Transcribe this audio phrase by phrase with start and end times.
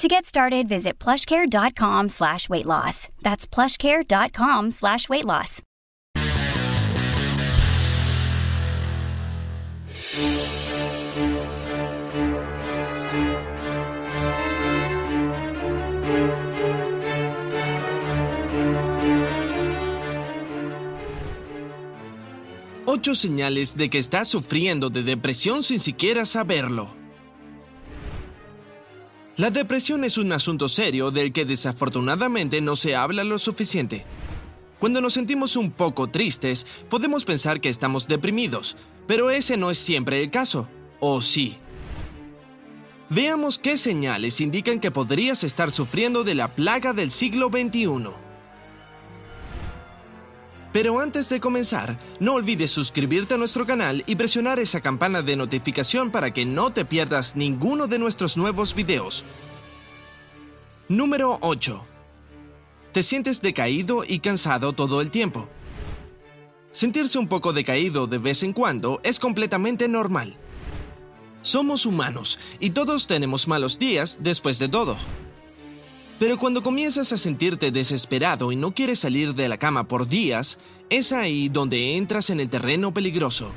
[0.00, 3.10] To get started, visit plushcare.com slash weight loss.
[3.20, 5.60] That's plushcare.com slash weight loss.
[22.86, 26.99] Ocho señales de que estás sufriendo de depresión sin siquiera saberlo.
[29.40, 34.04] La depresión es un asunto serio del que desafortunadamente no se habla lo suficiente.
[34.78, 38.76] Cuando nos sentimos un poco tristes, podemos pensar que estamos deprimidos,
[39.06, 40.68] pero ese no es siempre el caso.
[41.00, 41.56] ¿O sí?
[43.08, 48.10] Veamos qué señales indican que podrías estar sufriendo de la plaga del siglo XXI.
[50.72, 55.34] Pero antes de comenzar, no olvides suscribirte a nuestro canal y presionar esa campana de
[55.34, 59.24] notificación para que no te pierdas ninguno de nuestros nuevos videos.
[60.88, 61.86] Número 8.
[62.92, 65.48] Te sientes decaído y cansado todo el tiempo.
[66.72, 70.36] Sentirse un poco decaído de vez en cuando es completamente normal.
[71.42, 74.96] Somos humanos y todos tenemos malos días después de todo.
[76.20, 80.58] Pero cuando comienzas a sentirte desesperado y no quieres salir de la cama por días,
[80.90, 83.52] es ahí donde entras en el terreno peligroso.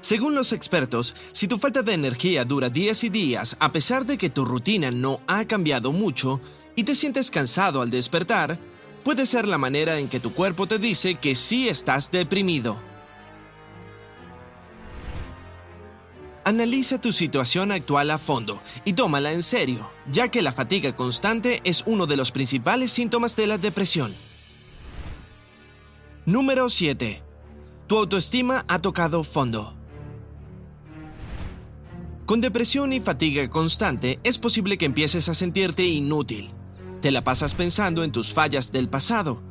[0.00, 4.16] Según los expertos, si tu falta de energía dura días y días, a pesar de
[4.16, 6.40] que tu rutina no ha cambiado mucho
[6.74, 8.58] y te sientes cansado al despertar,
[9.04, 12.78] puede ser la manera en que tu cuerpo te dice que sí estás deprimido.
[16.48, 21.60] Analiza tu situación actual a fondo y tómala en serio, ya que la fatiga constante
[21.64, 24.14] es uno de los principales síntomas de la depresión.
[26.24, 27.22] Número 7.
[27.86, 29.76] Tu autoestima ha tocado fondo.
[32.24, 36.48] Con depresión y fatiga constante es posible que empieces a sentirte inútil.
[37.02, 39.42] Te la pasas pensando en tus fallas del pasado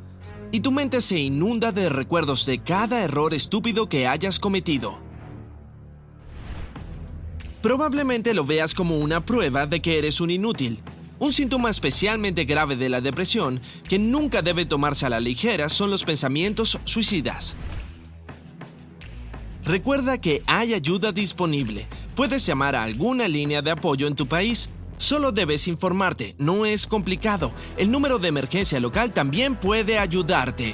[0.52, 5.06] y tu mente se inunda de recuerdos de cada error estúpido que hayas cometido.
[7.68, 10.80] Probablemente lo veas como una prueba de que eres un inútil.
[11.20, 15.90] Un síntoma especialmente grave de la depresión que nunca debe tomarse a la ligera son
[15.90, 17.58] los pensamientos suicidas.
[19.66, 21.88] Recuerda que hay ayuda disponible.
[22.16, 24.70] Puedes llamar a alguna línea de apoyo en tu país.
[24.98, 27.52] Solo debes informarte, no es complicado.
[27.76, 30.74] El número de emergencia local también puede ayudarte.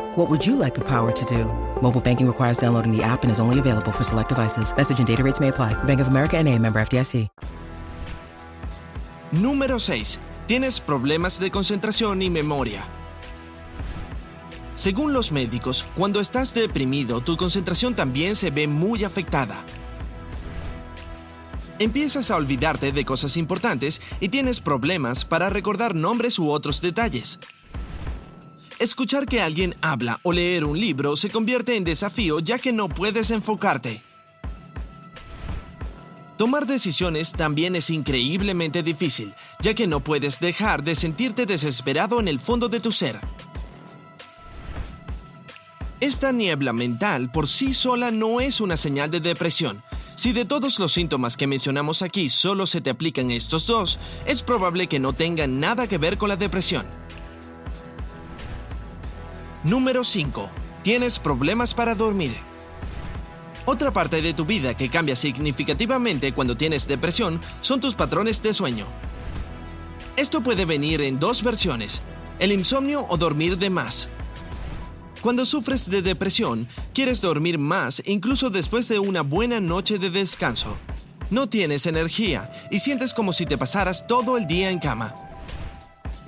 [0.17, 1.45] What would you like the power to do?
[1.81, 4.75] Mobile banking requires downloading the app and is only available for select devices.
[4.75, 5.73] Message and data rates may apply.
[5.85, 7.29] Bank of America and a member FDIC.
[9.31, 10.19] Número 6.
[10.47, 12.83] Tienes problemas de concentración y memoria.
[14.75, 19.63] Según los médicos, cuando estás deprimido, tu concentración también se ve muy afectada.
[21.79, 27.39] Empiezas a olvidarte de cosas importantes y tienes problemas para recordar nombres u otros detalles.
[28.81, 32.89] Escuchar que alguien habla o leer un libro se convierte en desafío ya que no
[32.89, 34.01] puedes enfocarte.
[36.35, 42.27] Tomar decisiones también es increíblemente difícil, ya que no puedes dejar de sentirte desesperado en
[42.27, 43.19] el fondo de tu ser.
[45.99, 49.83] Esta niebla mental por sí sola no es una señal de depresión.
[50.15, 54.41] Si de todos los síntomas que mencionamos aquí solo se te aplican estos dos, es
[54.41, 56.87] probable que no tengan nada que ver con la depresión.
[59.63, 60.49] Número 5.
[60.81, 62.35] Tienes problemas para dormir.
[63.65, 68.55] Otra parte de tu vida que cambia significativamente cuando tienes depresión son tus patrones de
[68.55, 68.87] sueño.
[70.17, 72.01] Esto puede venir en dos versiones,
[72.39, 74.09] el insomnio o dormir de más.
[75.21, 80.75] Cuando sufres de depresión, quieres dormir más incluso después de una buena noche de descanso.
[81.29, 85.13] No tienes energía y sientes como si te pasaras todo el día en cama.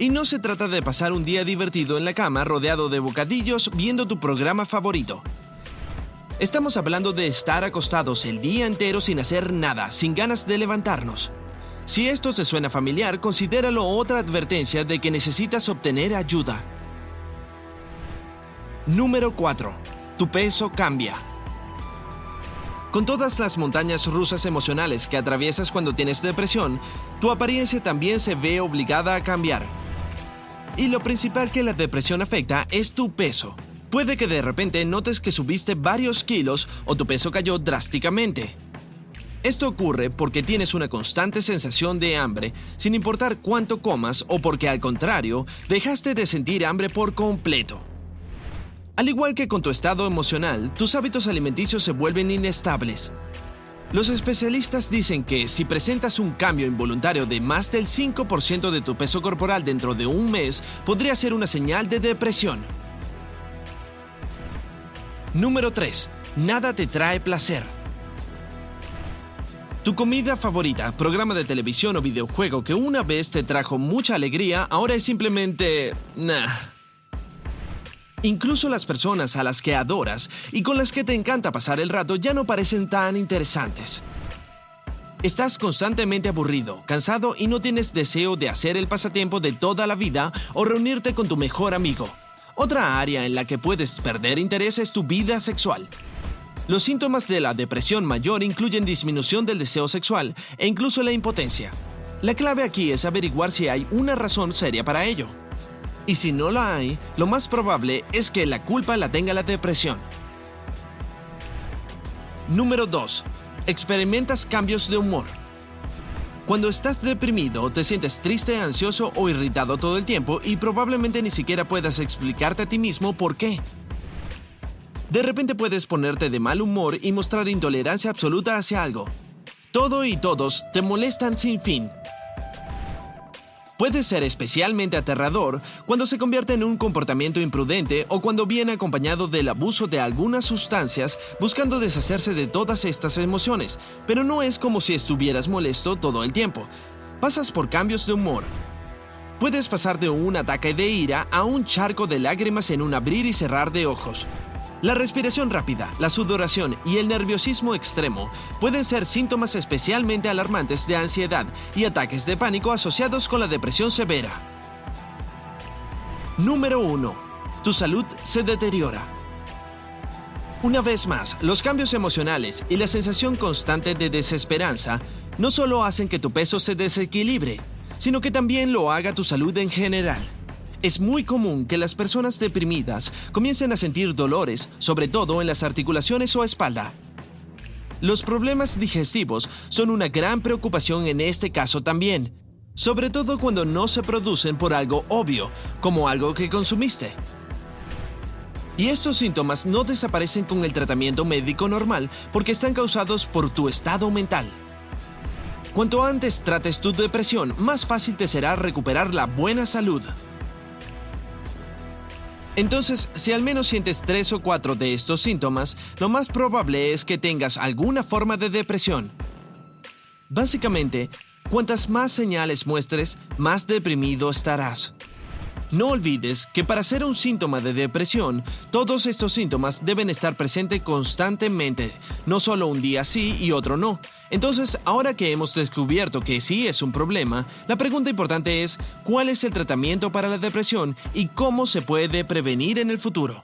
[0.04, 3.72] Y no se trata de pasar un día divertido en la cama rodeado de bocadillos
[3.74, 5.24] viendo tu programa favorito.
[6.40, 11.32] Estamos hablando de estar acostados el día entero sin hacer nada, sin ganas de levantarnos.
[11.86, 16.62] Si esto te suena familiar, considéralo otra advertencia de que necesitas obtener ayuda.
[18.86, 19.74] Número 4.
[20.18, 21.14] Tu peso cambia.
[22.92, 26.82] Con todas las montañas rusas emocionales que atraviesas cuando tienes depresión,
[27.22, 29.66] tu apariencia también se ve obligada a cambiar.
[30.76, 33.56] Y lo principal que la depresión afecta es tu peso.
[33.92, 38.50] Puede que de repente notes que subiste varios kilos o tu peso cayó drásticamente.
[39.44, 44.68] Esto ocurre porque tienes una constante sensación de hambre, sin importar cuánto comas o porque
[44.68, 47.80] al contrario, dejaste de sentir hambre por completo.
[48.96, 53.12] Al igual que con tu estado emocional, tus hábitos alimenticios se vuelven inestables.
[53.94, 58.98] Los especialistas dicen que si presentas un cambio involuntario de más del 5% de tu
[58.98, 62.60] peso corporal dentro de un mes, podría ser una señal de depresión.
[65.36, 66.10] Número 3.
[66.38, 67.64] Nada te trae placer.
[69.84, 74.64] Tu comida favorita, programa de televisión o videojuego que una vez te trajo mucha alegría,
[74.64, 75.94] ahora es simplemente...
[76.16, 76.73] nah.
[78.24, 81.90] Incluso las personas a las que adoras y con las que te encanta pasar el
[81.90, 84.02] rato ya no parecen tan interesantes.
[85.24, 89.96] Estás constantemente aburrido, cansado y no tienes deseo de hacer el pasatiempo de toda la
[89.96, 92.10] vida o reunirte con tu mejor amigo.
[92.56, 95.90] Otra área en la que puedes perder interés es tu vida sexual.
[96.68, 101.72] Los síntomas de la depresión mayor incluyen disminución del deseo sexual e incluso la impotencia.
[102.22, 105.28] La clave aquí es averiguar si hay una razón seria para ello.
[106.06, 109.44] Y si no la hay, lo más probable es que la culpa la tenga la
[109.44, 109.98] depresión.
[112.50, 113.24] Número 2.
[113.68, 115.24] Experimentas cambios de humor.
[116.46, 121.32] Cuando estás deprimido, te sientes triste, ansioso o irritado todo el tiempo y probablemente ni
[121.32, 123.62] siquiera puedas explicarte a ti mismo por qué.
[125.10, 129.06] De repente puedes ponerte de mal humor y mostrar intolerancia absoluta hacia algo.
[129.72, 131.90] Todo y todos te molestan sin fin
[133.78, 139.28] Puede ser especialmente aterrador cuando se convierte en un comportamiento imprudente o cuando viene acompañado
[139.28, 144.80] del abuso de algunas sustancias buscando deshacerse de todas estas emociones, pero no es como
[144.80, 146.68] si estuvieras molesto todo el tiempo.
[147.20, 148.44] Pasas por cambios de humor.
[149.40, 153.26] Puedes pasar de un ataque de ira a un charco de lágrimas en un abrir
[153.26, 154.28] y cerrar de ojos.
[154.84, 160.98] La respiración rápida, la sudoración y el nerviosismo extremo pueden ser síntomas especialmente alarmantes de
[160.98, 164.30] ansiedad y ataques de pánico asociados con la depresión severa.
[166.38, 167.16] Número 1.
[167.64, 169.02] Tu salud se deteriora.
[170.64, 175.00] Una vez más, los cambios emocionales y la sensación constante de desesperanza
[175.38, 177.62] no solo hacen que tu peso se desequilibre,
[178.00, 180.22] sino que también lo haga tu salud en general.
[180.84, 185.64] Es muy común que las personas deprimidas comiencen a sentir dolores, sobre todo en las
[185.64, 186.92] articulaciones o espalda.
[188.02, 192.34] Los problemas digestivos son una gran preocupación en este caso también,
[192.74, 195.50] sobre todo cuando no se producen por algo obvio,
[195.80, 197.14] como algo que consumiste.
[198.76, 203.70] Y estos síntomas no desaparecen con el tratamiento médico normal porque están causados por tu
[203.70, 204.46] estado mental.
[205.74, 210.02] Cuanto antes trates tu depresión, más fácil te será recuperar la buena salud.
[212.56, 217.04] Entonces, si al menos sientes tres o cuatro de estos síntomas, lo más probable es
[217.04, 219.12] que tengas alguna forma de depresión.
[220.30, 221.10] Básicamente,
[221.50, 224.94] cuantas más señales muestres, más deprimido estarás.
[225.74, 230.84] No olvides que para ser un síntoma de depresión, todos estos síntomas deben estar presentes
[230.84, 231.92] constantemente,
[232.28, 234.00] no solo un día sí y otro no.
[234.30, 239.30] Entonces, ahora que hemos descubierto que sí es un problema, la pregunta importante es, ¿cuál
[239.30, 243.44] es el tratamiento para la depresión y cómo se puede prevenir en el futuro?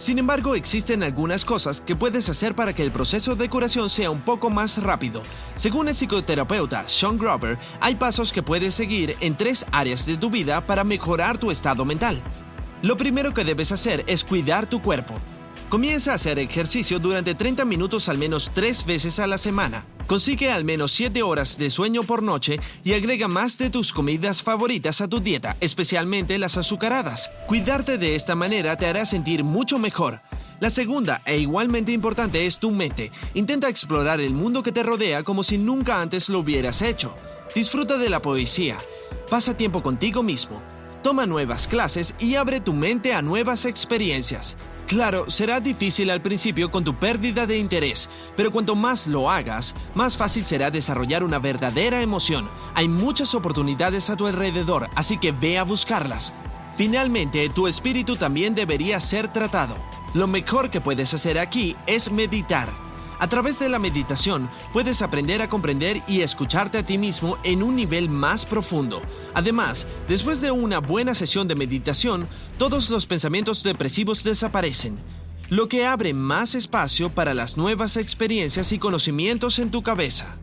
[0.00, 4.10] Sin embargo, existen algunas cosas que puedes hacer para que el proceso de curación sea
[4.10, 5.20] un poco más rápido.
[5.56, 10.30] Según el psicoterapeuta Sean Grover, hay pasos que puedes seguir en tres áreas de tu
[10.30, 12.18] vida para mejorar tu estado mental.
[12.80, 15.12] Lo primero que debes hacer es cuidar tu cuerpo.
[15.68, 19.84] Comienza a hacer ejercicio durante 30 minutos al menos 3 veces a la semana.
[20.10, 24.42] Consigue al menos 7 horas de sueño por noche y agrega más de tus comidas
[24.42, 27.30] favoritas a tu dieta, especialmente las azucaradas.
[27.46, 30.20] Cuidarte de esta manera te hará sentir mucho mejor.
[30.58, 33.12] La segunda e igualmente importante es tu mente.
[33.34, 37.14] Intenta explorar el mundo que te rodea como si nunca antes lo hubieras hecho.
[37.54, 38.78] Disfruta de la poesía.
[39.30, 40.60] Pasa tiempo contigo mismo.
[41.04, 44.56] Toma nuevas clases y abre tu mente a nuevas experiencias.
[44.90, 49.72] Claro, será difícil al principio con tu pérdida de interés, pero cuanto más lo hagas,
[49.94, 52.50] más fácil será desarrollar una verdadera emoción.
[52.74, 56.34] Hay muchas oportunidades a tu alrededor, así que ve a buscarlas.
[56.76, 59.76] Finalmente, tu espíritu también debería ser tratado.
[60.12, 62.68] Lo mejor que puedes hacer aquí es meditar.
[63.20, 67.62] A través de la meditación puedes aprender a comprender y escucharte a ti mismo en
[67.62, 69.02] un nivel más profundo.
[69.34, 74.96] Además, después de una buena sesión de meditación, todos los pensamientos depresivos desaparecen,
[75.50, 80.38] lo que abre más espacio para las nuevas experiencias y conocimientos en tu cabeza.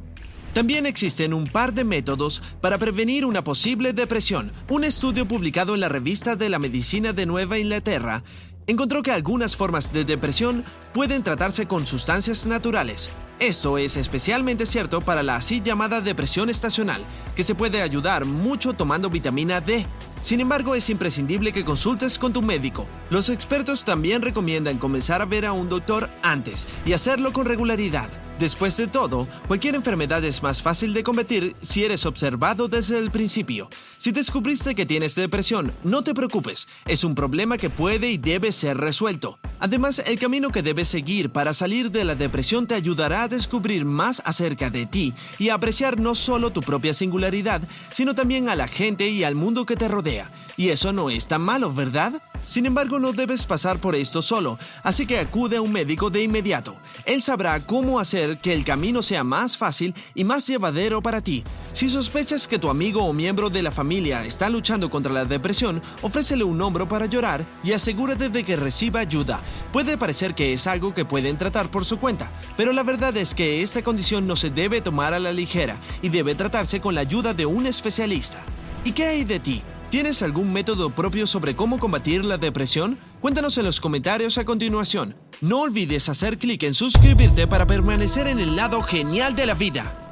[0.54, 4.52] También existen un par de métodos para prevenir una posible depresión.
[4.70, 8.24] Un estudio publicado en la revista de la Medicina de Nueva Inglaterra
[8.68, 13.10] encontró que algunas formas de depresión pueden tratarse con sustancias naturales.
[13.40, 17.02] Esto es especialmente cierto para la así llamada depresión estacional,
[17.36, 19.86] que se puede ayudar mucho tomando vitamina D.
[20.22, 22.88] Sin embargo, es imprescindible que consultes con tu médico.
[23.10, 28.10] Los expertos también recomiendan comenzar a ver a un doctor antes y hacerlo con regularidad.
[28.40, 33.10] Después de todo, cualquier enfermedad es más fácil de combatir si eres observado desde el
[33.10, 33.68] principio.
[33.98, 38.52] Si descubriste que tienes depresión, no te preocupes, es un problema que puede y debe
[38.52, 39.40] ser resuelto.
[39.60, 43.86] Además, el camino que debes seguir para salir de la depresión te ayudará a descubrir
[43.86, 48.56] más acerca de ti y a apreciar no solo tu propia singularidad, sino también a
[48.56, 50.32] la gente y al mundo que te rodea.
[50.58, 52.22] Y eso no es tan malo, ¿verdad?
[52.48, 56.24] Sin embargo, no debes pasar por esto solo, así que acude a un médico de
[56.24, 56.78] inmediato.
[57.04, 61.44] Él sabrá cómo hacer que el camino sea más fácil y más llevadero para ti.
[61.74, 65.82] Si sospechas que tu amigo o miembro de la familia está luchando contra la depresión,
[66.02, 69.42] ofrécele un hombro para llorar y asegúrate de que reciba ayuda.
[69.74, 73.34] Puede parecer que es algo que pueden tratar por su cuenta, pero la verdad es
[73.34, 77.02] que esta condición no se debe tomar a la ligera y debe tratarse con la
[77.02, 78.42] ayuda de un especialista.
[78.86, 79.62] ¿Y qué hay de ti?
[79.90, 82.98] ¿Tienes algún método propio sobre cómo combatir la depresión?
[83.22, 85.16] Cuéntanos en los comentarios a continuación.
[85.40, 90.07] No olvides hacer clic en suscribirte para permanecer en el lado genial de la vida.